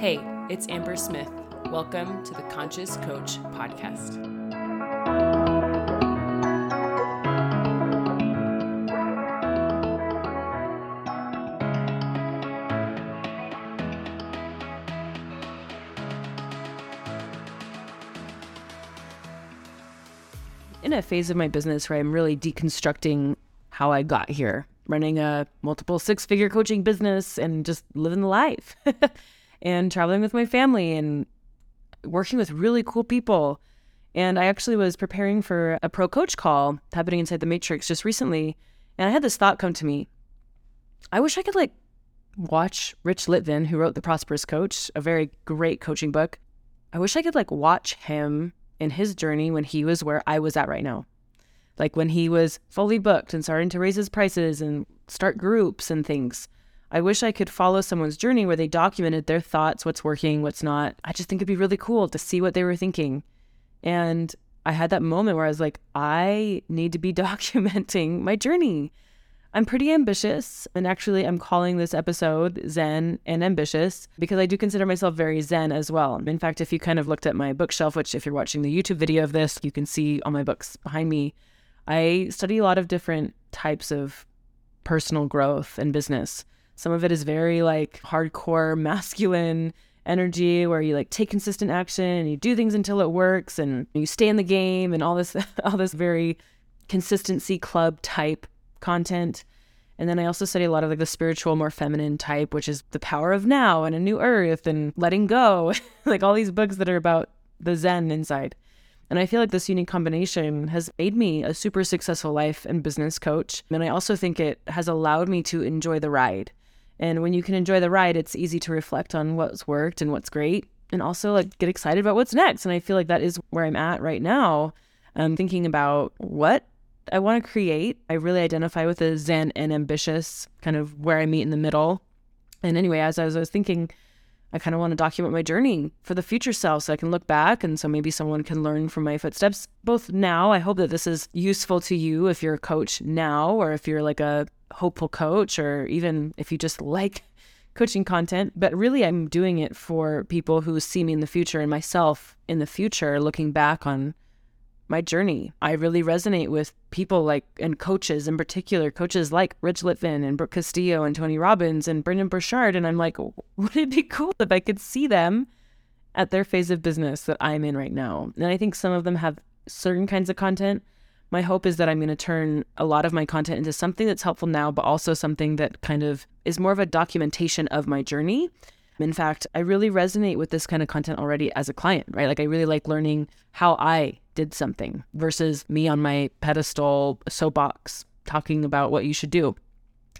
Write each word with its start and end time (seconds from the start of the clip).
Hey, 0.00 0.18
it's 0.48 0.66
Amber 0.70 0.96
Smith. 0.96 1.28
Welcome 1.66 2.24
to 2.24 2.32
the 2.32 2.40
Conscious 2.44 2.96
Coach 2.96 3.36
Podcast. 3.52 4.14
In 20.82 20.94
a 20.94 21.02
phase 21.02 21.28
of 21.28 21.36
my 21.36 21.48
business 21.48 21.90
where 21.90 21.98
I'm 21.98 22.10
really 22.10 22.38
deconstructing 22.38 23.36
how 23.68 23.92
I 23.92 24.02
got 24.02 24.30
here, 24.30 24.66
running 24.86 25.18
a 25.18 25.46
multiple 25.60 25.98
six 25.98 26.24
figure 26.24 26.48
coaching 26.48 26.82
business 26.82 27.36
and 27.36 27.66
just 27.66 27.84
living 27.94 28.22
the 28.22 28.28
life. 28.28 28.74
and 29.62 29.90
traveling 29.90 30.20
with 30.20 30.34
my 30.34 30.46
family 30.46 30.96
and 30.96 31.26
working 32.04 32.38
with 32.38 32.50
really 32.50 32.82
cool 32.82 33.04
people. 33.04 33.60
And 34.14 34.38
I 34.38 34.46
actually 34.46 34.76
was 34.76 34.96
preparing 34.96 35.42
for 35.42 35.78
a 35.82 35.88
pro 35.88 36.08
coach 36.08 36.36
call 36.36 36.78
happening 36.92 37.20
inside 37.20 37.40
the 37.40 37.46
Matrix 37.46 37.86
just 37.86 38.04
recently. 38.04 38.56
And 38.98 39.08
I 39.08 39.12
had 39.12 39.22
this 39.22 39.36
thought 39.36 39.58
come 39.58 39.72
to 39.74 39.86
me. 39.86 40.08
I 41.12 41.20
wish 41.20 41.38
I 41.38 41.42
could 41.42 41.54
like 41.54 41.72
watch 42.36 42.94
Rich 43.02 43.26
Litvin, 43.26 43.66
who 43.66 43.78
wrote 43.78 43.94
The 43.94 44.02
Prosperous 44.02 44.44
Coach, 44.44 44.90
a 44.94 45.00
very 45.00 45.30
great 45.44 45.80
coaching 45.80 46.12
book. 46.12 46.38
I 46.92 46.98
wish 46.98 47.16
I 47.16 47.22
could 47.22 47.34
like 47.34 47.50
watch 47.50 47.94
him 47.94 48.52
in 48.78 48.90
his 48.90 49.14
journey 49.14 49.50
when 49.50 49.64
he 49.64 49.84
was 49.84 50.02
where 50.02 50.22
I 50.26 50.38
was 50.38 50.56
at 50.56 50.68
right 50.68 50.82
now. 50.82 51.06
Like 51.78 51.96
when 51.96 52.08
he 52.10 52.28
was 52.28 52.58
fully 52.68 52.98
booked 52.98 53.32
and 53.32 53.44
starting 53.44 53.68
to 53.70 53.78
raise 53.78 53.96
his 53.96 54.08
prices 54.08 54.60
and 54.60 54.86
start 55.08 55.38
groups 55.38 55.90
and 55.90 56.04
things. 56.04 56.48
I 56.92 57.00
wish 57.00 57.22
I 57.22 57.32
could 57.32 57.48
follow 57.48 57.80
someone's 57.80 58.16
journey 58.16 58.46
where 58.46 58.56
they 58.56 58.66
documented 58.66 59.26
their 59.26 59.40
thoughts, 59.40 59.84
what's 59.84 60.02
working, 60.02 60.42
what's 60.42 60.62
not. 60.62 60.96
I 61.04 61.12
just 61.12 61.28
think 61.28 61.38
it'd 61.38 61.46
be 61.46 61.56
really 61.56 61.76
cool 61.76 62.08
to 62.08 62.18
see 62.18 62.40
what 62.40 62.54
they 62.54 62.64
were 62.64 62.76
thinking. 62.76 63.22
And 63.82 64.34
I 64.66 64.72
had 64.72 64.90
that 64.90 65.02
moment 65.02 65.36
where 65.36 65.46
I 65.46 65.48
was 65.48 65.60
like, 65.60 65.80
I 65.94 66.62
need 66.68 66.92
to 66.92 66.98
be 66.98 67.12
documenting 67.14 68.20
my 68.20 68.36
journey. 68.36 68.92
I'm 69.52 69.64
pretty 69.64 69.92
ambitious. 69.92 70.68
And 70.74 70.86
actually, 70.86 71.24
I'm 71.24 71.38
calling 71.38 71.76
this 71.76 71.94
episode 71.94 72.60
Zen 72.68 73.18
and 73.26 73.42
Ambitious 73.42 74.08
because 74.18 74.38
I 74.38 74.46
do 74.46 74.56
consider 74.56 74.86
myself 74.86 75.14
very 75.14 75.40
Zen 75.40 75.72
as 75.72 75.90
well. 75.90 76.16
In 76.16 76.38
fact, 76.38 76.60
if 76.60 76.72
you 76.72 76.78
kind 76.78 76.98
of 76.98 77.08
looked 77.08 77.26
at 77.26 77.34
my 77.34 77.52
bookshelf, 77.52 77.96
which 77.96 78.14
if 78.14 78.24
you're 78.24 78.34
watching 78.34 78.62
the 78.62 78.82
YouTube 78.82 78.96
video 78.96 79.24
of 79.24 79.32
this, 79.32 79.58
you 79.62 79.72
can 79.72 79.86
see 79.86 80.20
all 80.22 80.32
my 80.32 80.44
books 80.44 80.76
behind 80.76 81.08
me, 81.08 81.34
I 81.88 82.28
study 82.30 82.58
a 82.58 82.64
lot 82.64 82.78
of 82.78 82.86
different 82.86 83.34
types 83.50 83.90
of 83.90 84.24
personal 84.84 85.26
growth 85.26 85.78
and 85.78 85.92
business. 85.92 86.44
Some 86.80 86.92
of 86.92 87.04
it 87.04 87.12
is 87.12 87.24
very 87.24 87.60
like 87.60 88.00
hardcore 88.02 88.74
masculine 88.74 89.74
energy 90.06 90.66
where 90.66 90.80
you 90.80 90.94
like 90.94 91.10
take 91.10 91.28
consistent 91.28 91.70
action 91.70 92.06
and 92.06 92.30
you 92.30 92.38
do 92.38 92.56
things 92.56 92.72
until 92.72 93.02
it 93.02 93.10
works 93.10 93.58
and 93.58 93.86
you 93.92 94.06
stay 94.06 94.28
in 94.28 94.36
the 94.36 94.42
game 94.42 94.94
and 94.94 95.02
all 95.02 95.14
this 95.14 95.36
all 95.64 95.76
this 95.76 95.92
very 95.92 96.38
consistency 96.88 97.58
club 97.58 98.00
type 98.00 98.46
content. 98.80 99.44
And 99.98 100.08
then 100.08 100.18
I 100.18 100.24
also 100.24 100.46
study 100.46 100.64
a 100.64 100.70
lot 100.70 100.82
of 100.82 100.88
like 100.88 100.98
the 100.98 101.04
spiritual, 101.04 101.54
more 101.54 101.70
feminine 101.70 102.16
type, 102.16 102.54
which 102.54 102.66
is 102.66 102.82
the 102.92 102.98
power 102.98 103.34
of 103.34 103.44
now 103.44 103.84
and 103.84 103.94
a 103.94 104.00
new 104.00 104.18
earth 104.18 104.66
and 104.66 104.94
letting 104.96 105.26
go, 105.26 105.74
like 106.06 106.22
all 106.22 106.32
these 106.32 106.50
books 106.50 106.76
that 106.76 106.88
are 106.88 106.96
about 106.96 107.28
the 107.60 107.76
Zen 107.76 108.10
inside. 108.10 108.54
And 109.10 109.18
I 109.18 109.26
feel 109.26 109.40
like 109.40 109.50
this 109.50 109.68
unique 109.68 109.88
combination 109.88 110.68
has 110.68 110.90
made 110.98 111.14
me 111.14 111.44
a 111.44 111.52
super 111.52 111.84
successful 111.84 112.32
life 112.32 112.64
and 112.64 112.82
business 112.82 113.18
coach. 113.18 113.64
And 113.70 113.84
I 113.84 113.88
also 113.88 114.16
think 114.16 114.40
it 114.40 114.62
has 114.68 114.88
allowed 114.88 115.28
me 115.28 115.42
to 115.42 115.60
enjoy 115.60 115.98
the 115.98 116.08
ride. 116.08 116.52
And 117.00 117.22
when 117.22 117.32
you 117.32 117.42
can 117.42 117.54
enjoy 117.56 117.80
the 117.80 117.90
ride, 117.90 118.16
it's 118.16 118.36
easy 118.36 118.60
to 118.60 118.72
reflect 118.72 119.14
on 119.14 119.34
what's 119.34 119.66
worked 119.66 120.02
and 120.02 120.12
what's 120.12 120.30
great 120.30 120.66
and 120.92 121.02
also 121.02 121.32
like 121.32 121.56
get 121.58 121.68
excited 121.68 122.00
about 122.00 122.14
what's 122.14 122.34
next. 122.34 122.64
And 122.64 122.72
I 122.72 122.78
feel 122.78 122.96
like 122.96 123.08
that 123.08 123.22
is 123.22 123.40
where 123.50 123.64
I'm 123.64 123.76
at 123.76 124.02
right 124.02 124.22
now. 124.22 124.74
I'm 125.16 125.36
thinking 125.36 125.66
about 125.66 126.12
what 126.18 126.66
I 127.10 127.18
want 127.18 127.42
to 127.42 127.50
create. 127.50 127.98
I 128.08 128.14
really 128.14 128.40
identify 128.40 128.86
with 128.86 128.98
the 128.98 129.16
Zen 129.16 129.52
and 129.56 129.72
ambitious, 129.72 130.46
kind 130.62 130.76
of 130.76 131.00
where 131.00 131.18
I 131.18 131.26
meet 131.26 131.42
in 131.42 131.50
the 131.50 131.56
middle. 131.56 132.02
And 132.62 132.76
anyway, 132.76 133.00
as 133.00 133.18
I 133.18 133.24
was, 133.24 133.34
I 133.34 133.40
was 133.40 133.50
thinking, 133.50 133.90
I 134.52 134.58
kind 134.58 134.74
of 134.74 134.80
want 134.80 134.90
to 134.90 134.96
document 134.96 135.32
my 135.32 135.42
journey 135.42 135.92
for 136.02 136.14
the 136.14 136.22
future 136.22 136.52
self 136.52 136.84
so 136.84 136.92
I 136.92 136.96
can 136.96 137.10
look 137.10 137.26
back 137.26 137.64
and 137.64 137.78
so 137.78 137.88
maybe 137.88 138.10
someone 138.10 138.42
can 138.42 138.62
learn 138.62 138.88
from 138.88 139.04
my 139.04 139.16
footsteps 139.16 139.68
both 139.84 140.10
now. 140.10 140.52
I 140.52 140.58
hope 140.58 140.76
that 140.78 140.90
this 140.90 141.06
is 141.06 141.28
useful 141.32 141.80
to 141.82 141.96
you 141.96 142.26
if 142.26 142.42
you're 142.42 142.54
a 142.54 142.58
coach 142.58 143.00
now 143.00 143.52
or 143.52 143.72
if 143.72 143.88
you're 143.88 144.02
like 144.02 144.20
a 144.20 144.46
hopeful 144.72 145.08
coach 145.08 145.58
or 145.58 145.86
even 145.86 146.34
if 146.36 146.50
you 146.52 146.58
just 146.58 146.80
like 146.80 147.24
coaching 147.74 148.04
content, 148.04 148.52
but 148.56 148.74
really 148.74 149.04
I'm 149.04 149.28
doing 149.28 149.58
it 149.58 149.76
for 149.76 150.24
people 150.24 150.62
who 150.62 150.78
see 150.80 151.04
me 151.04 151.12
in 151.12 151.20
the 151.20 151.26
future 151.26 151.60
and 151.60 151.70
myself 151.70 152.36
in 152.48 152.58
the 152.58 152.66
future 152.66 153.20
looking 153.20 153.52
back 153.52 153.86
on 153.86 154.14
my 154.90 155.00
journey. 155.00 155.52
I 155.62 155.72
really 155.72 156.02
resonate 156.02 156.48
with 156.48 156.72
people 156.90 157.22
like 157.22 157.44
and 157.60 157.78
coaches 157.78 158.26
in 158.26 158.36
particular, 158.36 158.90
coaches 158.90 159.32
like 159.32 159.56
Rich 159.60 159.82
Litvin 159.82 160.24
and 160.26 160.36
Brooke 160.36 160.50
Castillo 160.50 161.04
and 161.04 161.14
Tony 161.14 161.38
Robbins 161.38 161.86
and 161.86 162.02
Brendon 162.02 162.28
Burchard. 162.28 162.74
And 162.74 162.86
I'm 162.86 162.98
like, 162.98 163.16
would 163.56 163.76
it 163.76 163.90
be 163.90 164.02
cool 164.02 164.34
if 164.40 164.50
I 164.50 164.58
could 164.58 164.80
see 164.80 165.06
them 165.06 165.46
at 166.14 166.30
their 166.30 166.44
phase 166.44 166.72
of 166.72 166.82
business 166.82 167.22
that 167.22 167.36
I'm 167.40 167.64
in 167.64 167.76
right 167.76 167.92
now? 167.92 168.32
And 168.36 168.46
I 168.46 168.56
think 168.56 168.74
some 168.74 168.92
of 168.92 169.04
them 169.04 169.14
have 169.16 169.38
certain 169.68 170.08
kinds 170.08 170.28
of 170.28 170.34
content 170.34 170.82
my 171.30 171.42
hope 171.42 171.66
is 171.66 171.76
that 171.76 171.88
I'm 171.88 171.98
going 171.98 172.08
to 172.08 172.16
turn 172.16 172.64
a 172.76 172.84
lot 172.84 173.04
of 173.04 173.12
my 173.12 173.24
content 173.24 173.58
into 173.58 173.72
something 173.72 174.06
that's 174.06 174.22
helpful 174.22 174.48
now, 174.48 174.70
but 174.70 174.84
also 174.84 175.14
something 175.14 175.56
that 175.56 175.80
kind 175.80 176.02
of 176.02 176.26
is 176.44 176.58
more 176.58 176.72
of 176.72 176.78
a 176.78 176.86
documentation 176.86 177.68
of 177.68 177.86
my 177.86 178.02
journey. 178.02 178.50
In 178.98 179.12
fact, 179.12 179.46
I 179.54 179.60
really 179.60 179.90
resonate 179.90 180.36
with 180.36 180.50
this 180.50 180.66
kind 180.66 180.82
of 180.82 180.88
content 180.88 181.18
already 181.18 181.52
as 181.54 181.68
a 181.68 181.72
client, 181.72 182.06
right? 182.10 182.26
Like, 182.26 182.40
I 182.40 182.44
really 182.44 182.66
like 182.66 182.86
learning 182.86 183.28
how 183.52 183.76
I 183.78 184.18
did 184.34 184.52
something 184.52 185.04
versus 185.14 185.64
me 185.68 185.88
on 185.88 186.00
my 186.00 186.30
pedestal 186.40 187.18
soapbox 187.28 188.04
talking 188.26 188.64
about 188.64 188.90
what 188.90 189.04
you 189.04 189.14
should 189.14 189.30
do. 189.30 189.56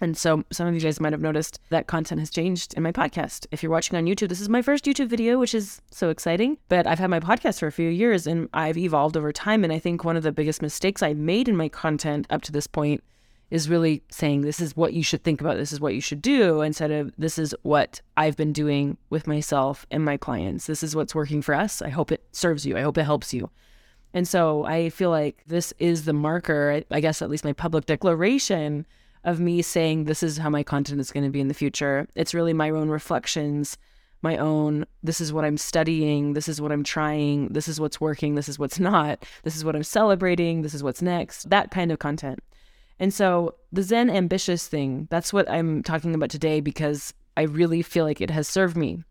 And 0.01 0.17
so 0.17 0.45
some 0.51 0.67
of 0.67 0.75
you 0.75 0.81
guys 0.81 0.99
might 0.99 1.13
have 1.13 1.21
noticed 1.21 1.61
that 1.69 1.87
content 1.87 2.21
has 2.21 2.31
changed 2.31 2.75
in 2.75 2.83
my 2.83 2.93
podcast. 2.93 3.47
If 3.51 3.63
you're 3.63 3.73
watching 3.73 3.97
on 3.97 4.07
YouTube, 4.07 4.29
this 4.29 4.41
is 4.41 4.49
my 4.49 4.63
first 4.63 4.87
YouTube 4.87 5.09
video, 5.09 5.39
which 5.39 5.55
is 5.55 5.83
so 5.91 6.09
exciting. 6.09 6.57
But 6.69 6.87
I've 6.87 6.99
had 6.99 7.11
my 7.11 7.21
podcast 7.21 7.61
for 7.61 7.67
a 7.67 7.73
few 7.73 7.91
years 7.91 8.27
and 8.27 8.49
I've 8.55 8.79
evolved 8.79 9.17
over 9.17 9.33
time. 9.33 9.63
And 9.63 9.73
I 9.73 9.79
think 9.79 10.03
one 10.03 10.17
of 10.17 10.23
the 10.23 10.33
biggest 10.33 10.63
mistakes 10.63 11.03
I 11.03 11.13
made 11.13 11.49
in 11.49 11.57
my 11.57 11.69
content 11.69 12.27
up 12.31 12.41
to 12.43 12.53
this 12.53 12.67
point 12.67 13.05
is 13.51 13.69
really 13.69 14.03
saying 14.11 14.41
this 14.41 14.61
is 14.61 14.77
what 14.77 14.93
you 14.93 15.03
should 15.03 15.25
think 15.25 15.41
about, 15.41 15.57
this 15.57 15.73
is 15.73 15.81
what 15.81 15.93
you 15.93 16.01
should 16.01 16.23
do, 16.23 16.61
instead 16.61 16.93
of 16.93 17.13
this 17.19 17.37
is 17.37 17.53
what 17.63 18.01
I've 18.17 18.37
been 18.37 18.53
doing 18.53 18.97
with 19.11 19.27
myself 19.27 19.85
and 19.91 20.05
my 20.05 20.17
clients. 20.17 20.67
This 20.67 20.85
is 20.85 20.95
what's 20.95 21.17
working 21.17 21.43
for 21.43 21.55
us. 21.55 21.83
I 21.83 21.89
hope 21.89 22.13
it 22.13 22.25
serves 22.31 22.65
you. 22.65 22.77
I 22.77 22.83
hope 22.83 22.97
it 22.97 23.03
helps 23.03 23.35
you. 23.35 23.51
And 24.15 24.27
so 24.27 24.65
I 24.65 24.89
feel 24.91 25.11
like 25.11 25.43
this 25.47 25.75
is 25.79 26.05
the 26.05 26.13
marker, 26.13 26.83
I 26.91 27.01
guess 27.01 27.23
at 27.23 27.31
least 27.31 27.45
my 27.45 27.53
public 27.53 27.87
declaration 27.87 28.87
of 29.25 29.41
me 29.41 29.63
saying 29.63 30.05
this 30.05 30.23
is 30.23 30.39
how 30.39 30.51
my 30.51 30.63
content 30.63 31.01
is 31.01 31.11
going 31.11 31.25
to 31.25 31.31
be 31.31 31.41
in 31.41 31.49
the 31.49 31.55
future. 31.55 32.09
It's 32.15 32.35
really 32.35 32.53
my 32.53 32.71
own 32.71 32.89
reflections, 32.89 33.77
my 34.23 34.37
own 34.37 34.87
this 35.03 35.21
is 35.21 35.33
what 35.33 35.45
I'm 35.45 35.57
studying, 35.57 36.35
this 36.35 36.49
is 36.49 36.61
what 36.61 36.73
I'm 36.73 36.85
trying, 36.85 37.49
this 37.49 37.69
is 37.69 37.81
what's 37.81 38.01
working, 38.01 38.35
this 38.35 38.49
is 38.49 38.59
what's 38.59 38.81
not, 38.91 39.25
this 39.43 39.57
is 39.57 39.65
what 39.65 39.77
I'm 39.77 39.83
celebrating, 39.83 40.63
this 40.63 40.75
is 40.75 40.83
what's 40.83 41.03
next, 41.03 41.51
that 41.51 41.71
kind 41.71 41.93
of 41.93 41.99
content. 41.99 42.41
And 42.99 43.15
so 43.15 43.55
the 43.73 43.83
Zen 43.83 44.11
ambitious 44.11 44.69
thing, 44.69 45.09
that's 45.11 45.33
what 45.33 45.51
I'm 45.51 45.83
talking 45.83 46.15
about 46.15 46.31
today 46.31 46.61
because 46.61 47.15
I 47.37 47.43
really 47.43 47.81
feel 47.83 48.05
like 48.05 48.21
it 48.21 48.31
has 48.31 48.47
served 48.47 48.77
me. 48.77 49.03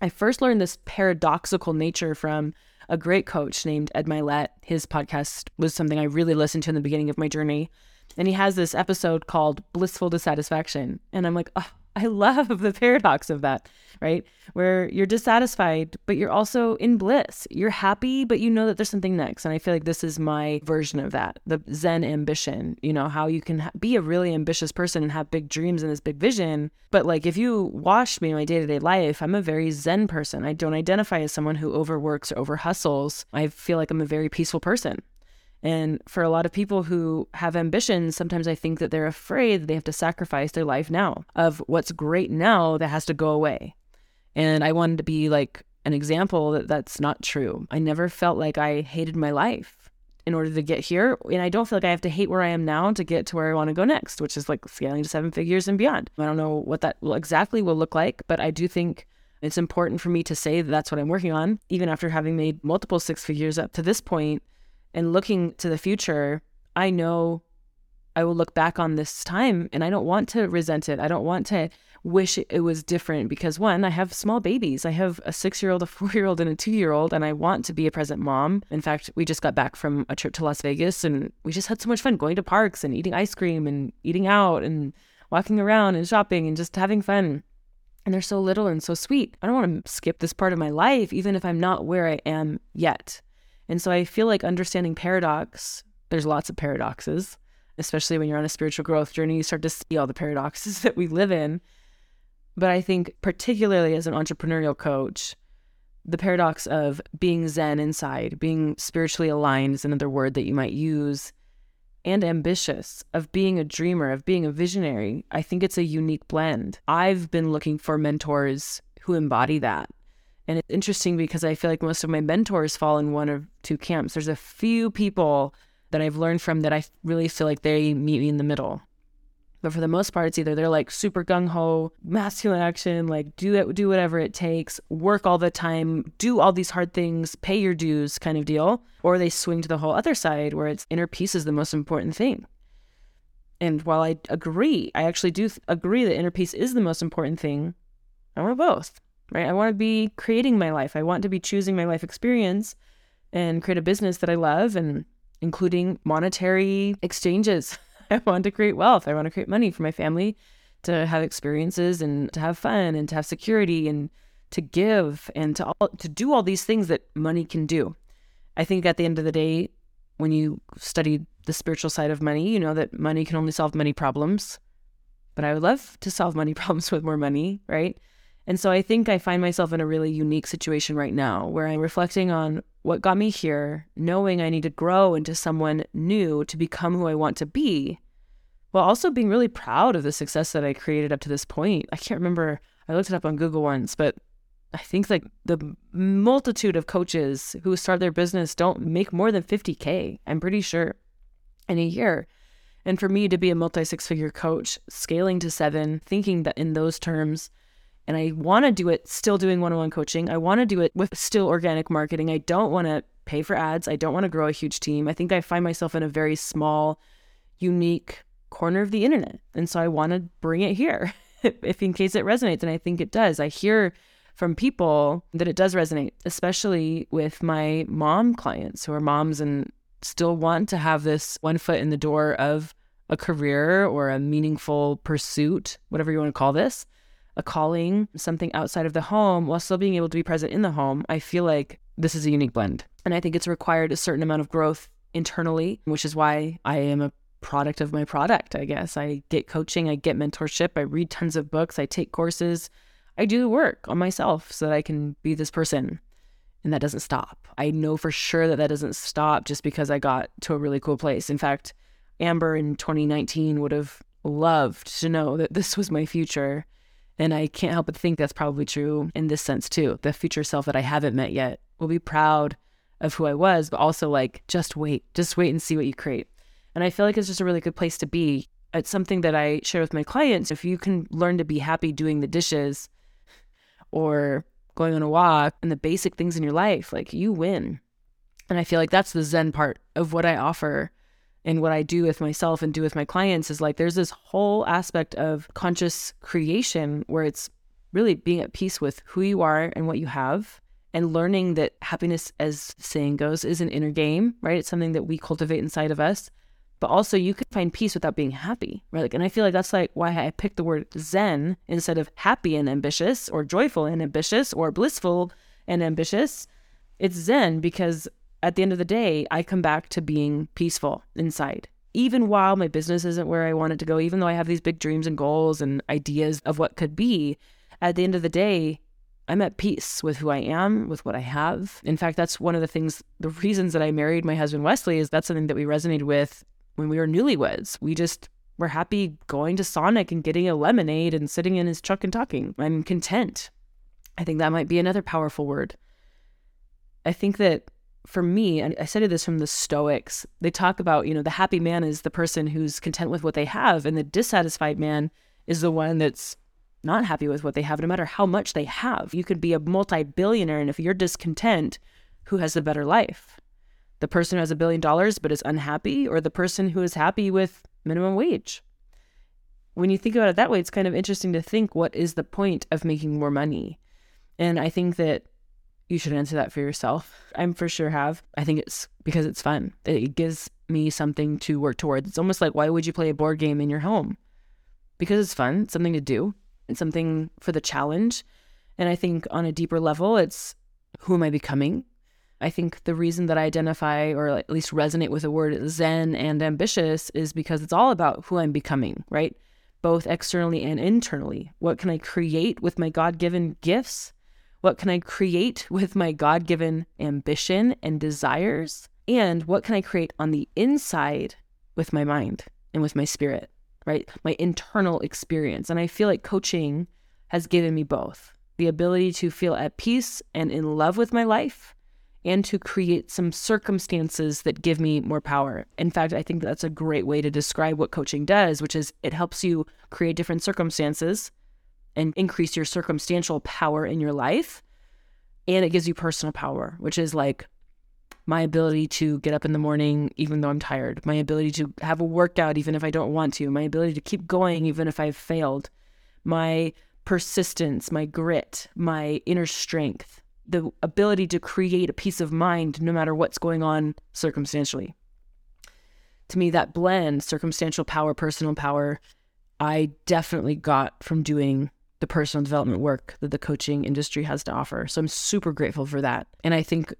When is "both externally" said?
399.82-400.62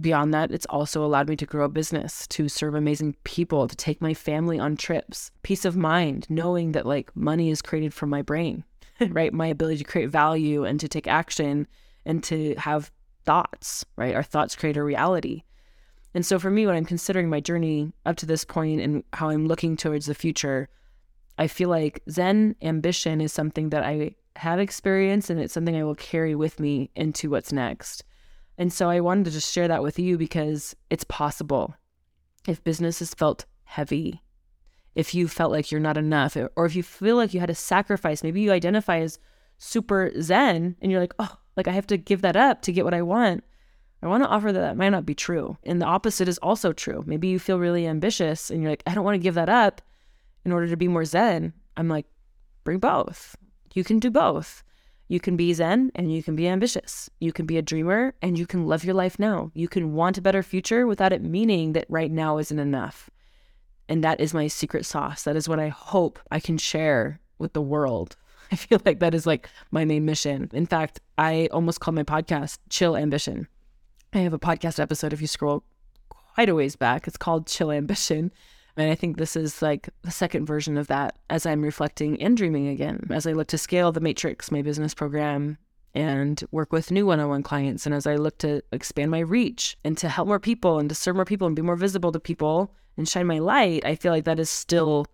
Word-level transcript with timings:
beyond 0.00 0.32
that, 0.32 0.50
it's 0.50 0.66
also 0.66 1.04
allowed 1.04 1.28
me 1.28 1.36
to 1.36 1.46
grow 1.46 1.64
a 1.64 1.68
business, 1.68 2.26
to 2.28 2.48
serve 2.48 2.74
amazing 2.74 3.16
people, 3.24 3.68
to 3.68 3.76
take 3.76 4.00
my 4.00 4.14
family 4.14 4.58
on 4.58 4.76
trips, 4.76 5.30
peace 5.42 5.64
of 5.64 5.76
mind, 5.76 6.26
knowing 6.30 6.72
that 6.72 6.86
like 6.86 7.14
money 7.14 7.50
is 7.50 7.62
created 7.62 7.92
from 7.92 8.08
my 8.08 8.22
brain, 8.22 8.64
right? 9.08 9.32
My 9.32 9.46
ability 9.46 9.78
to 9.78 9.84
create 9.84 10.08
value 10.08 10.64
and 10.64 10.80
to 10.80 10.88
take 10.88 11.06
action 11.06 11.66
and 12.06 12.22
to 12.24 12.54
have 12.56 12.90
thoughts, 13.24 13.84
right? 13.96 14.14
Our 14.14 14.22
thoughts 14.22 14.56
create 14.56 14.76
a 14.76 14.82
reality. 14.82 15.42
And 16.14 16.26
so 16.26 16.38
for 16.38 16.50
me, 16.50 16.66
when 16.66 16.74
I'm 16.74 16.84
considering 16.84 17.28
my 17.28 17.40
journey 17.40 17.92
up 18.04 18.16
to 18.16 18.26
this 18.26 18.44
point 18.44 18.80
and 18.80 19.04
how 19.12 19.28
I'm 19.28 19.46
looking 19.46 19.76
towards 19.76 20.06
the 20.06 20.14
future, 20.14 20.68
I 21.38 21.46
feel 21.46 21.68
like 21.68 22.02
Zen 22.10 22.56
ambition 22.62 23.20
is 23.20 23.32
something 23.32 23.70
that 23.70 23.84
I 23.84 24.14
have 24.36 24.58
experienced 24.58 25.30
and 25.30 25.40
it's 25.40 25.52
something 25.52 25.76
I 25.76 25.84
will 25.84 25.94
carry 25.94 26.34
with 26.34 26.60
me 26.60 26.90
into 26.94 27.30
what's 27.30 27.52
next. 27.52 28.04
And 28.58 28.72
so 28.72 28.90
I 28.90 29.00
wanted 29.00 29.24
to 29.24 29.30
just 29.30 29.52
share 29.52 29.68
that 29.68 29.82
with 29.82 29.98
you 29.98 30.18
because 30.18 30.76
it's 30.90 31.04
possible. 31.04 31.74
If 32.46 32.62
business 32.62 32.98
has 33.00 33.14
felt 33.14 33.46
heavy, 33.64 34.22
if 34.94 35.14
you 35.14 35.28
felt 35.28 35.52
like 35.52 35.70
you're 35.70 35.80
not 35.80 35.96
enough, 35.96 36.36
or 36.56 36.66
if 36.66 36.74
you 36.74 36.82
feel 36.82 37.16
like 37.16 37.32
you 37.32 37.40
had 37.40 37.48
to 37.48 37.54
sacrifice, 37.54 38.22
maybe 38.22 38.40
you 38.40 38.52
identify 38.52 38.98
as 39.00 39.18
super 39.58 40.10
zen 40.20 40.76
and 40.80 40.90
you're 40.90 41.00
like, 41.00 41.14
oh, 41.18 41.36
like 41.56 41.68
I 41.68 41.72
have 41.72 41.86
to 41.88 41.96
give 41.96 42.22
that 42.22 42.36
up 42.36 42.62
to 42.62 42.72
get 42.72 42.84
what 42.84 42.94
I 42.94 43.02
want. 43.02 43.44
I 44.02 44.06
want 44.06 44.22
to 44.22 44.28
offer 44.28 44.52
that 44.52 44.60
that 44.60 44.76
might 44.76 44.88
not 44.88 45.04
be 45.04 45.14
true. 45.14 45.58
And 45.64 45.80
the 45.80 45.86
opposite 45.86 46.28
is 46.28 46.38
also 46.38 46.72
true. 46.72 47.04
Maybe 47.06 47.28
you 47.28 47.38
feel 47.38 47.58
really 47.58 47.86
ambitious 47.86 48.50
and 48.50 48.62
you're 48.62 48.72
like, 48.72 48.82
I 48.86 48.94
don't 48.94 49.04
want 49.04 49.14
to 49.14 49.22
give 49.22 49.34
that 49.34 49.50
up 49.50 49.82
in 50.44 50.52
order 50.52 50.68
to 50.68 50.76
be 50.76 50.88
more 50.88 51.04
zen. 51.04 51.52
I'm 51.76 51.88
like, 51.88 52.06
bring 52.64 52.78
both. 52.78 53.36
You 53.74 53.84
can 53.84 53.98
do 53.98 54.10
both. 54.10 54.62
You 55.08 55.18
can 55.18 55.36
be 55.36 55.52
zen 55.52 55.90
and 55.94 56.12
you 56.12 56.22
can 56.22 56.36
be 56.36 56.46
ambitious. 56.46 57.10
You 57.18 57.32
can 57.32 57.44
be 57.44 57.58
a 57.58 57.62
dreamer 57.62 58.14
and 58.22 58.38
you 58.38 58.46
can 58.46 58.66
love 58.66 58.84
your 58.84 58.94
life 58.94 59.18
now. 59.18 59.50
You 59.54 59.66
can 59.66 59.92
want 59.92 60.18
a 60.18 60.22
better 60.22 60.42
future 60.42 60.86
without 60.86 61.12
it 61.12 61.22
meaning 61.22 61.72
that 61.72 61.86
right 61.88 62.10
now 62.10 62.38
isn't 62.38 62.58
enough. 62.58 63.10
And 63.88 64.04
that 64.04 64.20
is 64.20 64.32
my 64.32 64.46
secret 64.46 64.86
sauce. 64.86 65.24
That 65.24 65.34
is 65.34 65.48
what 65.48 65.58
I 65.58 65.66
hope 65.66 66.20
I 66.30 66.38
can 66.38 66.58
share 66.58 67.18
with 67.38 67.54
the 67.54 67.60
world. 67.60 68.16
I 68.52 68.56
feel 68.56 68.80
like 68.84 69.00
that 69.00 69.14
is 69.14 69.26
like 69.26 69.48
my 69.72 69.84
main 69.84 70.04
mission. 70.04 70.48
In 70.52 70.66
fact, 70.66 71.00
I 71.18 71.48
almost 71.50 71.80
call 71.80 71.92
my 71.92 72.04
podcast 72.04 72.58
Chill 72.68 72.96
Ambition. 72.96 73.48
I 74.12 74.18
have 74.18 74.32
a 74.32 74.38
podcast 74.38 74.78
episode 74.78 75.12
if 75.12 75.20
you 75.20 75.26
scroll 75.26 75.64
quite 76.08 76.48
a 76.48 76.54
ways 76.54 76.76
back. 76.76 77.08
It's 77.08 77.16
called 77.16 77.48
Chill 77.48 77.72
Ambition. 77.72 78.32
And 78.80 78.90
I 78.90 78.94
think 78.94 79.18
this 79.18 79.36
is 79.36 79.60
like 79.60 79.90
the 80.00 80.10
second 80.10 80.46
version 80.46 80.78
of 80.78 80.86
that 80.86 81.18
as 81.28 81.44
I'm 81.44 81.60
reflecting 81.60 82.20
and 82.22 82.34
dreaming 82.34 82.68
again, 82.68 83.06
as 83.10 83.26
I 83.26 83.32
look 83.32 83.48
to 83.48 83.58
scale 83.58 83.92
the 83.92 84.00
Matrix, 84.00 84.50
my 84.50 84.62
business 84.62 84.94
program, 84.94 85.58
and 85.94 86.42
work 86.50 86.72
with 86.72 86.90
new 86.90 87.04
one 87.04 87.20
on 87.20 87.28
one 87.28 87.42
clients. 87.42 87.84
And 87.84 87.94
as 87.94 88.06
I 88.06 88.16
look 88.16 88.38
to 88.38 88.62
expand 88.72 89.10
my 89.10 89.18
reach 89.18 89.76
and 89.84 89.98
to 89.98 90.08
help 90.08 90.28
more 90.28 90.40
people 90.40 90.78
and 90.78 90.88
to 90.88 90.94
serve 90.94 91.16
more 91.16 91.26
people 91.26 91.46
and 91.46 91.54
be 91.54 91.60
more 91.60 91.76
visible 91.76 92.10
to 92.10 92.18
people 92.18 92.72
and 92.96 93.06
shine 93.06 93.26
my 93.26 93.38
light, 93.38 93.84
I 93.84 93.96
feel 93.96 94.12
like 94.12 94.24
that 94.24 94.40
is 94.40 94.48
still 94.48 95.04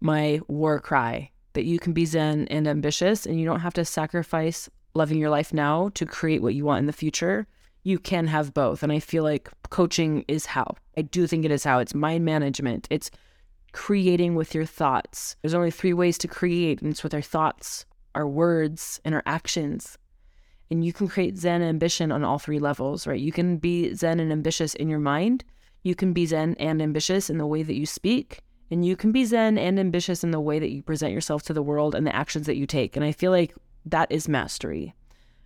my 0.00 0.40
war 0.48 0.80
cry 0.80 1.30
that 1.52 1.64
you 1.64 1.78
can 1.78 1.92
be 1.92 2.06
zen 2.06 2.48
and 2.48 2.66
ambitious 2.66 3.26
and 3.26 3.38
you 3.38 3.44
don't 3.44 3.60
have 3.60 3.74
to 3.74 3.84
sacrifice 3.84 4.70
loving 4.94 5.18
your 5.18 5.28
life 5.28 5.52
now 5.52 5.90
to 5.90 6.06
create 6.06 6.40
what 6.40 6.54
you 6.54 6.64
want 6.64 6.78
in 6.78 6.86
the 6.86 6.92
future 6.94 7.46
you 7.82 7.98
can 7.98 8.26
have 8.26 8.54
both. 8.54 8.82
And 8.82 8.92
I 8.92 8.98
feel 8.98 9.22
like 9.22 9.48
coaching 9.70 10.24
is 10.28 10.46
how. 10.46 10.76
I 10.96 11.02
do 11.02 11.26
think 11.26 11.44
it 11.44 11.50
is 11.50 11.64
how. 11.64 11.78
It's 11.78 11.94
mind 11.94 12.24
management, 12.24 12.86
it's 12.90 13.10
creating 13.72 14.34
with 14.34 14.54
your 14.54 14.66
thoughts. 14.66 15.36
There's 15.42 15.54
only 15.54 15.70
three 15.70 15.92
ways 15.92 16.18
to 16.18 16.28
create, 16.28 16.82
and 16.82 16.90
it's 16.90 17.02
with 17.02 17.14
our 17.14 17.22
thoughts, 17.22 17.86
our 18.14 18.26
words, 18.26 19.00
and 19.04 19.14
our 19.14 19.22
actions. 19.26 19.96
And 20.70 20.84
you 20.84 20.92
can 20.92 21.08
create 21.08 21.36
Zen 21.36 21.62
ambition 21.62 22.12
on 22.12 22.24
all 22.24 22.38
three 22.38 22.58
levels, 22.58 23.06
right? 23.06 23.20
You 23.20 23.32
can 23.32 23.58
be 23.58 23.94
Zen 23.94 24.20
and 24.20 24.32
ambitious 24.32 24.74
in 24.74 24.88
your 24.88 24.98
mind. 24.98 25.44
You 25.82 25.94
can 25.94 26.12
be 26.12 26.26
Zen 26.26 26.56
and 26.58 26.80
ambitious 26.82 27.30
in 27.30 27.38
the 27.38 27.46
way 27.46 27.62
that 27.62 27.74
you 27.74 27.86
speak. 27.86 28.40
And 28.70 28.84
you 28.84 28.94
can 28.94 29.10
be 29.10 29.24
Zen 29.24 29.58
and 29.58 29.80
ambitious 29.80 30.22
in 30.22 30.30
the 30.30 30.40
way 30.40 30.60
that 30.60 30.70
you 30.70 30.82
present 30.82 31.12
yourself 31.12 31.42
to 31.44 31.52
the 31.52 31.62
world 31.62 31.94
and 31.94 32.06
the 32.06 32.14
actions 32.14 32.46
that 32.46 32.56
you 32.56 32.66
take. 32.66 32.94
And 32.94 33.04
I 33.04 33.10
feel 33.10 33.32
like 33.32 33.54
that 33.86 34.12
is 34.12 34.28
mastery 34.28 34.94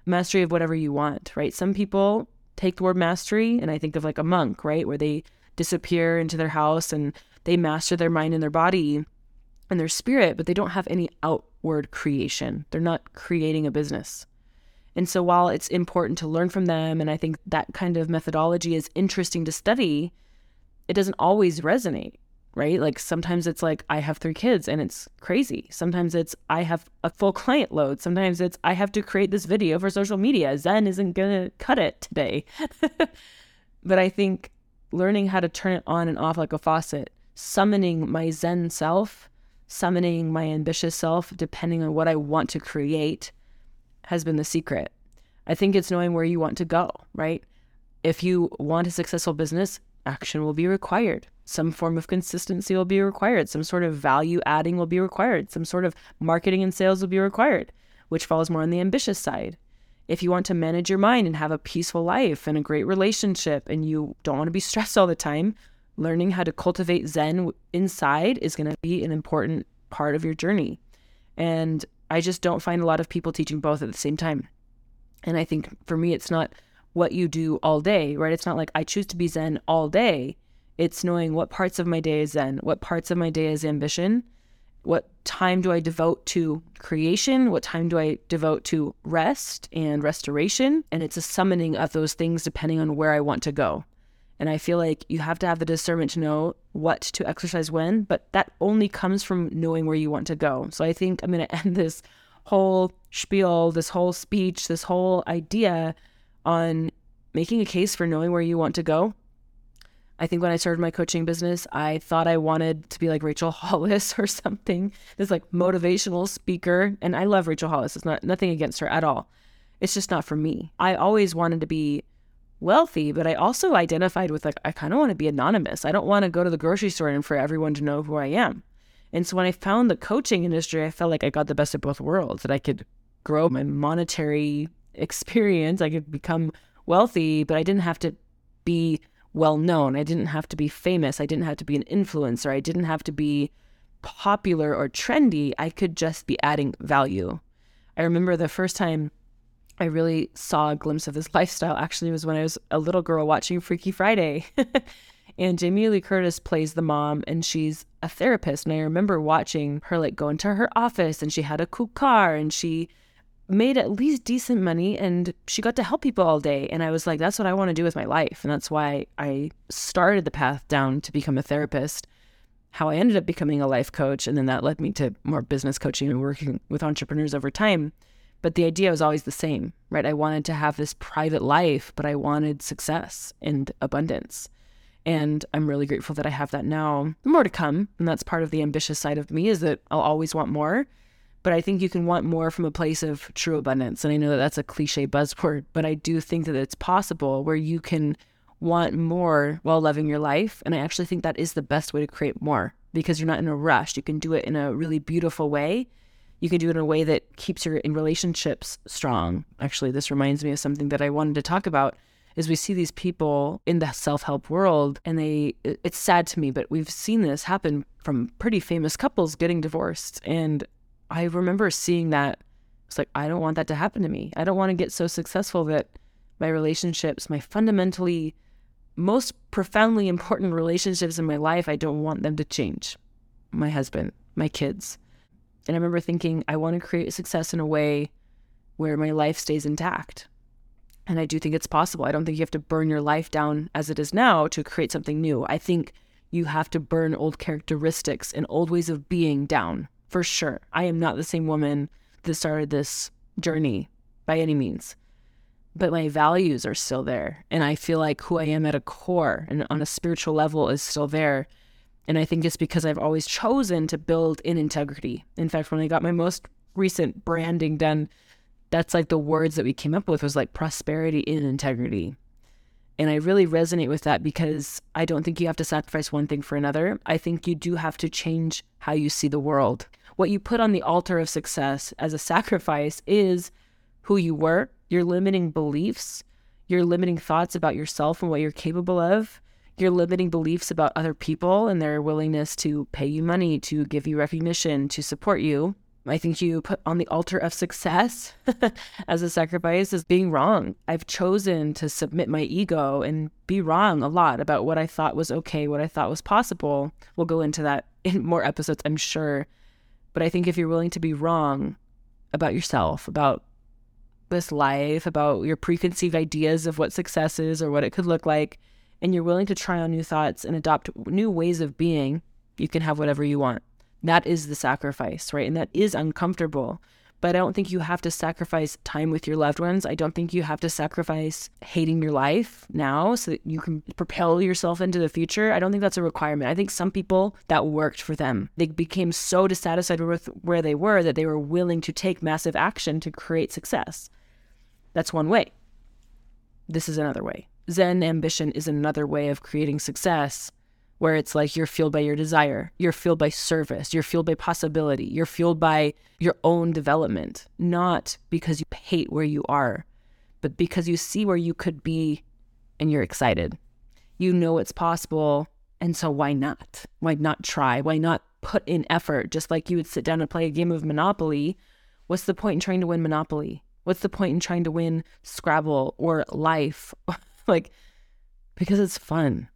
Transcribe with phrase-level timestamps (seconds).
[0.07, 1.55] mastery of whatever you want, right?
[1.55, 4.87] Some people take the word mastery and I think of like a monk, right?
[4.87, 5.25] Where they
[5.57, 7.13] disappear into their house and
[7.45, 9.05] they master their mind and their body
[9.71, 12.65] and their spirit, but they don't have any outward creation.
[12.71, 14.27] They're not creating a business.
[14.97, 18.09] And so while it's important to learn from them, and I think that kind of
[18.09, 20.13] methodology is interesting to study,
[20.87, 22.15] it doesn't always resonate
[22.55, 22.81] right?
[22.81, 25.67] Like sometimes it's like I have three kids and it's crazy.
[25.71, 28.01] Sometimes it's I have a full client load.
[28.01, 30.57] Sometimes it's I have to create this video for social media.
[30.57, 32.45] Zen isn't going to cut it today.
[33.85, 34.51] but I think
[34.93, 39.29] learning how to turn it on and off like a faucet, summoning my Zen self,
[39.67, 43.33] summoning my ambitious self, depending on what I want to create,
[44.05, 44.93] has been the secret.
[45.47, 47.43] I think it's knowing where you want to go, right?
[48.03, 51.27] If you want a successful business, action will be required.
[51.45, 53.49] Some form of consistency will be required.
[53.49, 55.51] Some sort of value adding will be required.
[55.51, 57.73] Some sort of marketing and sales will be required.
[58.09, 59.57] which falls more on the ambitious side.
[60.07, 62.85] If you want to manage your mind and have a peaceful life and a great
[62.85, 65.55] relationship and you don't want to be stressed all the time,
[65.97, 70.35] learning how to cultivate Zen inside is going to be an important part of your
[70.35, 70.79] journey.
[71.37, 74.49] And I just don't find a lot of people teaching both at the same time.
[75.25, 76.53] And I think for me, it's not
[76.95, 78.33] what you do all day, right?
[78.33, 80.37] It's not like I choose to be Zen all day.
[80.79, 83.65] It's knowing what parts of my day is Zen, what parts of my day is
[83.65, 84.25] ambition,
[84.85, 87.51] what time do I devote to creation?
[87.51, 90.85] What time do I devote to rest and restoration?
[90.93, 93.85] And it's a summoning of those things depending on where I want to go.
[94.39, 97.71] And I feel like you have to have the discernment to know what to exercise
[97.71, 100.69] when, but that only comes from knowing where you want to go.
[100.71, 102.03] So I think I'm going to end this
[102.45, 105.95] whole spiel, this whole speech, this whole idea
[106.45, 106.91] on
[107.33, 109.15] making a case for knowing where you want to go
[110.19, 113.23] I think when I started my coaching business, I thought I wanted to be like
[113.23, 116.97] Rachel Hollis or something, this like motivational speaker.
[117.01, 117.97] And I love Rachel Hollis.
[117.97, 119.29] It's not nothing against her at all.
[119.81, 120.73] It's just not for me.
[120.79, 122.05] I always wanted to be
[122.61, 125.85] wealthy, but I also identified with like, I kind of want to be anonymous.
[125.85, 128.15] I don't want to go to the grocery store and for everyone to know who
[128.15, 128.63] I am.
[129.13, 131.75] And so when I found the coaching industry, I felt like I got the best
[131.75, 132.87] of both worlds that I could
[133.25, 135.81] grow my monetary experience.
[135.81, 136.53] I could become
[136.87, 138.15] wealthy, but I didn't have to
[138.65, 139.01] be
[139.33, 139.97] well known.
[139.97, 141.21] I didn't have to be famous.
[141.21, 142.51] I didn't have to be an influencer.
[142.51, 143.51] I didn't have to be
[144.03, 145.53] popular or trendy.
[145.59, 147.41] I could just be adding value.
[147.97, 149.11] I remember the first time
[149.79, 153.03] I really saw a glimpse of this lifestyle actually was when I was a little
[153.03, 154.47] girl watching Freaky Friday.
[155.39, 158.67] and Jamie Lee Curtis plays the mom and she's a therapist.
[158.67, 161.89] And I remember watching her like go into her office and she had a cool
[161.89, 162.89] car and she
[163.49, 166.69] made at least decent money and she got to help people all day.
[166.69, 168.41] And I was like, that's what I want to do with my life.
[168.43, 172.07] And that's why I started the path down to become a therapist.
[172.71, 174.27] How I ended up becoming a life coach.
[174.27, 177.93] And then that led me to more business coaching and working with entrepreneurs over time.
[178.43, 180.05] But the idea was always the same, right?
[180.05, 184.49] I wanted to have this private life, but I wanted success and abundance.
[185.07, 187.15] And I'm really grateful that I have that now.
[187.25, 187.89] More to come.
[187.99, 190.87] And that's part of the ambitious side of me is that I'll always want more
[191.45, 194.03] but I think you can want more from a place of true abundance.
[194.03, 197.45] And I know that that's a cliche buzzword, but I do think that it's possible
[197.45, 198.17] where you can
[198.61, 200.63] want more while loving your life.
[200.65, 203.41] And I actually think that is the best way to create more because you're not
[203.41, 203.95] in a rush.
[203.95, 205.87] You can do it in a really beautiful way.
[206.41, 209.45] You can do it in a way that keeps your relationships strong.
[209.61, 211.95] Actually, this reminds me of something that I wanted to talk about
[212.37, 216.51] is we see these people in the self-help world and they it's sad to me
[216.51, 220.65] but we've seen this happen from pretty famous couples getting divorced and
[221.11, 222.41] I remember seeing that.
[222.87, 224.33] It's like, I don't want that to happen to me.
[224.37, 225.89] I don't want to get so successful that
[226.39, 228.35] my relationships, my fundamentally
[228.97, 232.97] most profoundly important relationships in my life, I don't want them to change.
[233.51, 234.99] My husband, my kids.
[235.67, 238.11] And I remember thinking, I want to create success in a way
[238.77, 240.29] where my life stays intact.
[241.07, 242.05] And I do think it's possible.
[242.05, 244.65] I don't think you have to burn your life down as it is now to
[244.65, 245.45] create something new.
[245.49, 245.93] I think
[246.31, 250.61] you have to burn old characteristics and old ways of being down for sure.
[250.73, 251.91] I am not the same woman
[252.23, 253.91] that started this journey
[254.27, 254.95] by any means.
[255.75, 257.45] But my values are still there.
[257.51, 260.69] And I feel like who I am at a core and on a spiritual level
[260.69, 261.49] is still there.
[262.07, 265.25] And I think it's because I've always chosen to build in integrity.
[265.37, 266.47] In fact, when I got my most
[266.77, 268.09] recent branding done,
[268.71, 272.15] that's like the words that we came up with was like prosperity in integrity.
[273.01, 276.29] And I really resonate with that because I don't think you have to sacrifice one
[276.29, 277.01] thing for another.
[277.05, 280.61] I think you do have to change how you see the world what you put
[280.61, 283.51] on the altar of success as a sacrifice is
[284.03, 286.23] who you were, your limiting beliefs,
[286.67, 289.41] your limiting thoughts about yourself and what you're capable of,
[289.77, 294.07] your limiting beliefs about other people and their willingness to pay you money, to give
[294.07, 295.75] you recognition, to support you.
[296.07, 298.35] I think you put on the altar of success
[299.09, 300.75] as a sacrifice is being wrong.
[300.87, 305.17] I've chosen to submit my ego and be wrong a lot about what I thought
[305.17, 306.93] was okay, what I thought was possible.
[307.17, 309.47] We'll go into that in more episodes, I'm sure.
[310.15, 311.77] But I think if you're willing to be wrong
[312.33, 313.45] about yourself, about
[314.31, 318.25] this life, about your preconceived ideas of what success is or what it could look
[318.25, 318.59] like,
[319.03, 322.23] and you're willing to try on new thoughts and adopt new ways of being,
[322.57, 323.63] you can have whatever you want.
[324.03, 325.47] That is the sacrifice, right?
[325.47, 326.81] And that is uncomfortable
[327.25, 329.87] but I don't think you have to sacrifice time with your loved ones.
[329.87, 333.81] I don't think you have to sacrifice hating your life now so that you can
[333.97, 335.51] propel yourself into the future.
[335.51, 336.51] I don't think that's a requirement.
[336.51, 338.51] I think some people that worked for them.
[338.59, 342.57] They became so dissatisfied with where they were that they were willing to take massive
[342.57, 344.11] action to create success.
[344.93, 345.53] That's one way.
[346.69, 347.49] This is another way.
[347.71, 350.51] Zen ambition is another way of creating success
[351.05, 354.35] where it's like you're fueled by your desire, you're fueled by service, you're fueled by
[354.35, 359.85] possibility, you're fueled by your own development, not because you hate where you are,
[360.41, 362.23] but because you see where you could be
[362.81, 363.59] and you're excited.
[364.17, 365.47] You know it's possible.
[365.79, 366.87] And so why not?
[367.01, 367.83] Why not try?
[367.83, 369.31] Why not put in effort?
[369.31, 371.59] Just like you would sit down and play a game of Monopoly.
[372.07, 373.63] What's the point in trying to win Monopoly?
[373.83, 376.95] What's the point in trying to win Scrabble or life?
[377.47, 377.73] like,
[378.55, 379.49] because it's fun.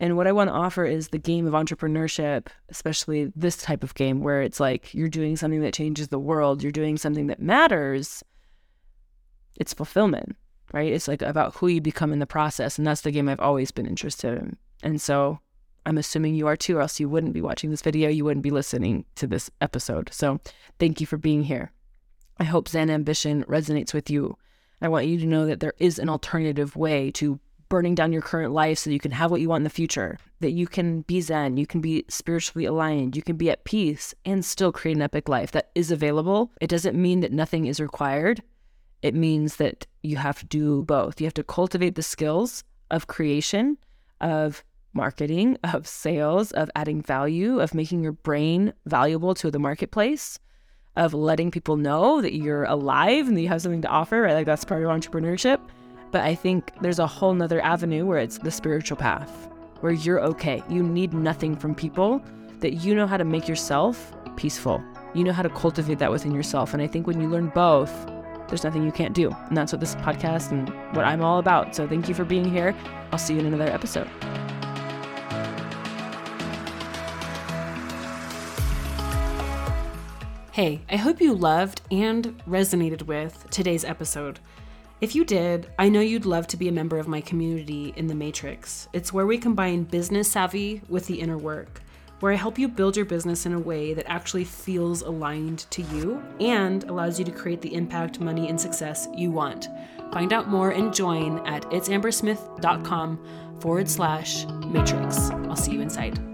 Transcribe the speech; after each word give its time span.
And 0.00 0.16
what 0.16 0.26
I 0.26 0.32
want 0.32 0.48
to 0.48 0.54
offer 0.54 0.84
is 0.84 1.08
the 1.08 1.18
game 1.18 1.46
of 1.46 1.52
entrepreneurship, 1.52 2.48
especially 2.68 3.32
this 3.36 3.56
type 3.56 3.84
of 3.84 3.94
game 3.94 4.20
where 4.20 4.42
it's 4.42 4.58
like 4.60 4.92
you're 4.92 5.08
doing 5.08 5.36
something 5.36 5.60
that 5.60 5.74
changes 5.74 6.08
the 6.08 6.18
world, 6.18 6.62
you're 6.62 6.72
doing 6.72 6.96
something 6.96 7.28
that 7.28 7.40
matters. 7.40 8.22
It's 9.56 9.72
fulfillment, 9.72 10.36
right? 10.72 10.92
It's 10.92 11.06
like 11.06 11.22
about 11.22 11.54
who 11.54 11.68
you 11.68 11.80
become 11.80 12.12
in 12.12 12.18
the 12.18 12.26
process. 12.26 12.76
And 12.76 12.86
that's 12.86 13.02
the 13.02 13.12
game 13.12 13.28
I've 13.28 13.40
always 13.40 13.70
been 13.70 13.86
interested 13.86 14.36
in. 14.36 14.56
And 14.82 15.00
so 15.00 15.38
I'm 15.86 15.98
assuming 15.98 16.34
you 16.34 16.48
are 16.48 16.56
too, 16.56 16.78
or 16.78 16.80
else 16.80 16.98
you 16.98 17.08
wouldn't 17.08 17.34
be 17.34 17.40
watching 17.40 17.70
this 17.70 17.82
video, 17.82 18.08
you 18.10 18.24
wouldn't 18.24 18.42
be 18.42 18.50
listening 18.50 19.04
to 19.14 19.26
this 19.26 19.50
episode. 19.60 20.10
So 20.12 20.40
thank 20.80 21.00
you 21.00 21.06
for 21.06 21.18
being 21.18 21.44
here. 21.44 21.72
I 22.38 22.44
hope 22.44 22.68
Zen 22.68 22.90
Ambition 22.90 23.44
resonates 23.44 23.94
with 23.94 24.10
you. 24.10 24.36
I 24.82 24.88
want 24.88 25.06
you 25.06 25.18
to 25.20 25.26
know 25.26 25.46
that 25.46 25.60
there 25.60 25.74
is 25.78 25.98
an 25.98 26.08
alternative 26.08 26.74
way 26.74 27.10
to 27.12 27.38
burning 27.68 27.94
down 27.94 28.12
your 28.12 28.22
current 28.22 28.52
life 28.52 28.78
so 28.78 28.90
you 28.90 29.00
can 29.00 29.12
have 29.12 29.30
what 29.30 29.40
you 29.40 29.48
want 29.48 29.60
in 29.60 29.64
the 29.64 29.70
future. 29.70 30.18
That 30.40 30.52
you 30.52 30.66
can 30.66 31.02
be 31.02 31.20
Zen, 31.20 31.56
you 31.56 31.66
can 31.66 31.80
be 31.80 32.04
spiritually 32.08 32.64
aligned, 32.66 33.16
you 33.16 33.22
can 33.22 33.36
be 33.36 33.50
at 33.50 33.64
peace 33.64 34.14
and 34.24 34.44
still 34.44 34.72
create 34.72 34.96
an 34.96 35.02
epic 35.02 35.28
life 35.28 35.52
that 35.52 35.70
is 35.74 35.90
available. 35.90 36.52
It 36.60 36.68
doesn't 36.68 37.00
mean 37.00 37.20
that 37.20 37.32
nothing 37.32 37.66
is 37.66 37.80
required. 37.80 38.42
It 39.02 39.14
means 39.14 39.56
that 39.56 39.86
you 40.02 40.16
have 40.16 40.38
to 40.38 40.46
do 40.46 40.82
both. 40.82 41.20
You 41.20 41.26
have 41.26 41.34
to 41.34 41.44
cultivate 41.44 41.94
the 41.94 42.02
skills 42.02 42.64
of 42.90 43.06
creation, 43.06 43.76
of 44.20 44.64
marketing, 44.94 45.58
of 45.64 45.86
sales, 45.86 46.52
of 46.52 46.70
adding 46.76 47.02
value, 47.02 47.60
of 47.60 47.74
making 47.74 48.02
your 48.02 48.12
brain 48.12 48.72
valuable 48.86 49.34
to 49.34 49.50
the 49.50 49.58
marketplace, 49.58 50.38
of 50.96 51.12
letting 51.12 51.50
people 51.50 51.76
know 51.76 52.20
that 52.20 52.34
you're 52.34 52.64
alive 52.64 53.26
and 53.26 53.36
that 53.36 53.42
you 53.42 53.48
have 53.48 53.60
something 53.62 53.82
to 53.82 53.88
offer, 53.88 54.22
right? 54.22 54.34
Like 54.34 54.46
that's 54.46 54.64
part 54.64 54.82
of 54.82 54.88
entrepreneurship. 54.88 55.60
But 56.14 56.22
I 56.22 56.36
think 56.36 56.70
there's 56.80 57.00
a 57.00 57.08
whole 57.08 57.34
nother 57.34 57.60
avenue 57.60 58.06
where 58.06 58.18
it's 58.18 58.38
the 58.38 58.52
spiritual 58.52 58.96
path, 58.96 59.48
where 59.80 59.90
you're 59.90 60.20
okay. 60.20 60.62
You 60.68 60.80
need 60.80 61.12
nothing 61.12 61.56
from 61.56 61.74
people, 61.74 62.22
that 62.60 62.74
you 62.74 62.94
know 62.94 63.08
how 63.08 63.16
to 63.16 63.24
make 63.24 63.48
yourself 63.48 64.14
peaceful. 64.36 64.80
You 65.12 65.24
know 65.24 65.32
how 65.32 65.42
to 65.42 65.48
cultivate 65.48 65.98
that 65.98 66.12
within 66.12 66.32
yourself. 66.32 66.72
And 66.72 66.80
I 66.80 66.86
think 66.86 67.08
when 67.08 67.20
you 67.20 67.28
learn 67.28 67.48
both, 67.48 67.92
there's 68.46 68.62
nothing 68.62 68.84
you 68.84 68.92
can't 68.92 69.12
do. 69.12 69.28
And 69.48 69.56
that's 69.56 69.72
what 69.72 69.80
this 69.80 69.96
podcast 69.96 70.52
and 70.52 70.68
what 70.94 71.04
I'm 71.04 71.20
all 71.20 71.40
about. 71.40 71.74
So 71.74 71.84
thank 71.88 72.08
you 72.08 72.14
for 72.14 72.24
being 72.24 72.48
here. 72.48 72.76
I'll 73.10 73.18
see 73.18 73.34
you 73.34 73.40
in 73.40 73.46
another 73.46 73.72
episode. 73.72 74.08
Hey, 80.52 80.80
I 80.88 80.94
hope 80.94 81.20
you 81.20 81.34
loved 81.34 81.80
and 81.90 82.40
resonated 82.46 83.02
with 83.02 83.50
today's 83.50 83.84
episode. 83.84 84.38
If 85.04 85.14
you 85.14 85.26
did, 85.26 85.66
I 85.78 85.90
know 85.90 86.00
you'd 86.00 86.24
love 86.24 86.46
to 86.46 86.56
be 86.56 86.66
a 86.66 86.72
member 86.72 86.98
of 86.98 87.08
my 87.08 87.20
community 87.20 87.92
in 87.94 88.06
the 88.06 88.14
Matrix. 88.14 88.88
It's 88.94 89.12
where 89.12 89.26
we 89.26 89.36
combine 89.36 89.82
business 89.84 90.32
savvy 90.32 90.80
with 90.88 91.06
the 91.06 91.20
inner 91.20 91.36
work, 91.36 91.82
where 92.20 92.32
I 92.32 92.36
help 92.36 92.58
you 92.58 92.68
build 92.68 92.96
your 92.96 93.04
business 93.04 93.44
in 93.44 93.52
a 93.52 93.58
way 93.58 93.92
that 93.92 94.08
actually 94.08 94.44
feels 94.44 95.02
aligned 95.02 95.66
to 95.72 95.82
you 95.82 96.22
and 96.40 96.84
allows 96.84 97.18
you 97.18 97.24
to 97.26 97.30
create 97.30 97.60
the 97.60 97.74
impact, 97.74 98.18
money, 98.18 98.48
and 98.48 98.58
success 98.58 99.06
you 99.14 99.30
want. 99.30 99.68
Find 100.10 100.32
out 100.32 100.48
more 100.48 100.70
and 100.70 100.90
join 100.90 101.46
at 101.46 101.64
itsambersmith.com 101.64 103.58
forward 103.60 103.90
slash 103.90 104.46
matrix. 104.46 105.18
I'll 105.28 105.54
see 105.54 105.72
you 105.72 105.82
inside. 105.82 106.33